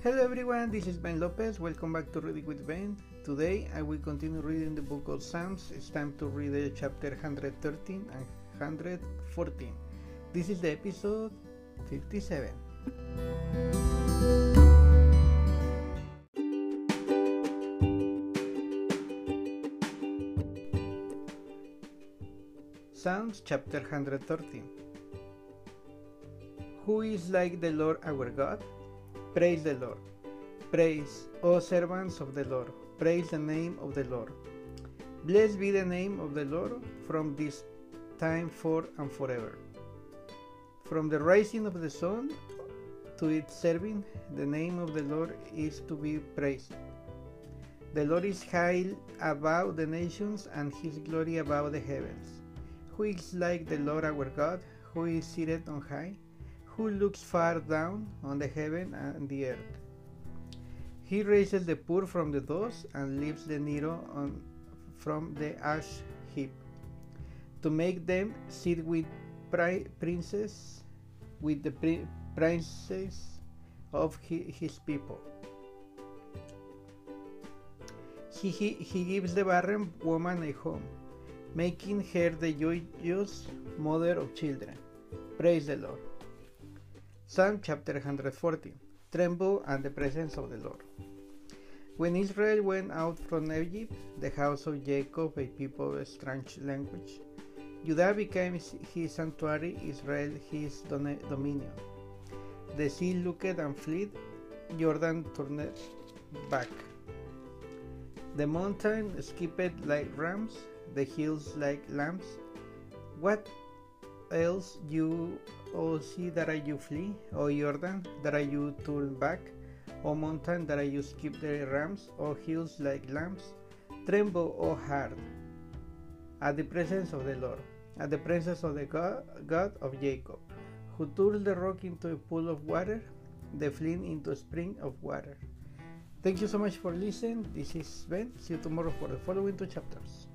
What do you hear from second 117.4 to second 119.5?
Jordan, that I you turn back,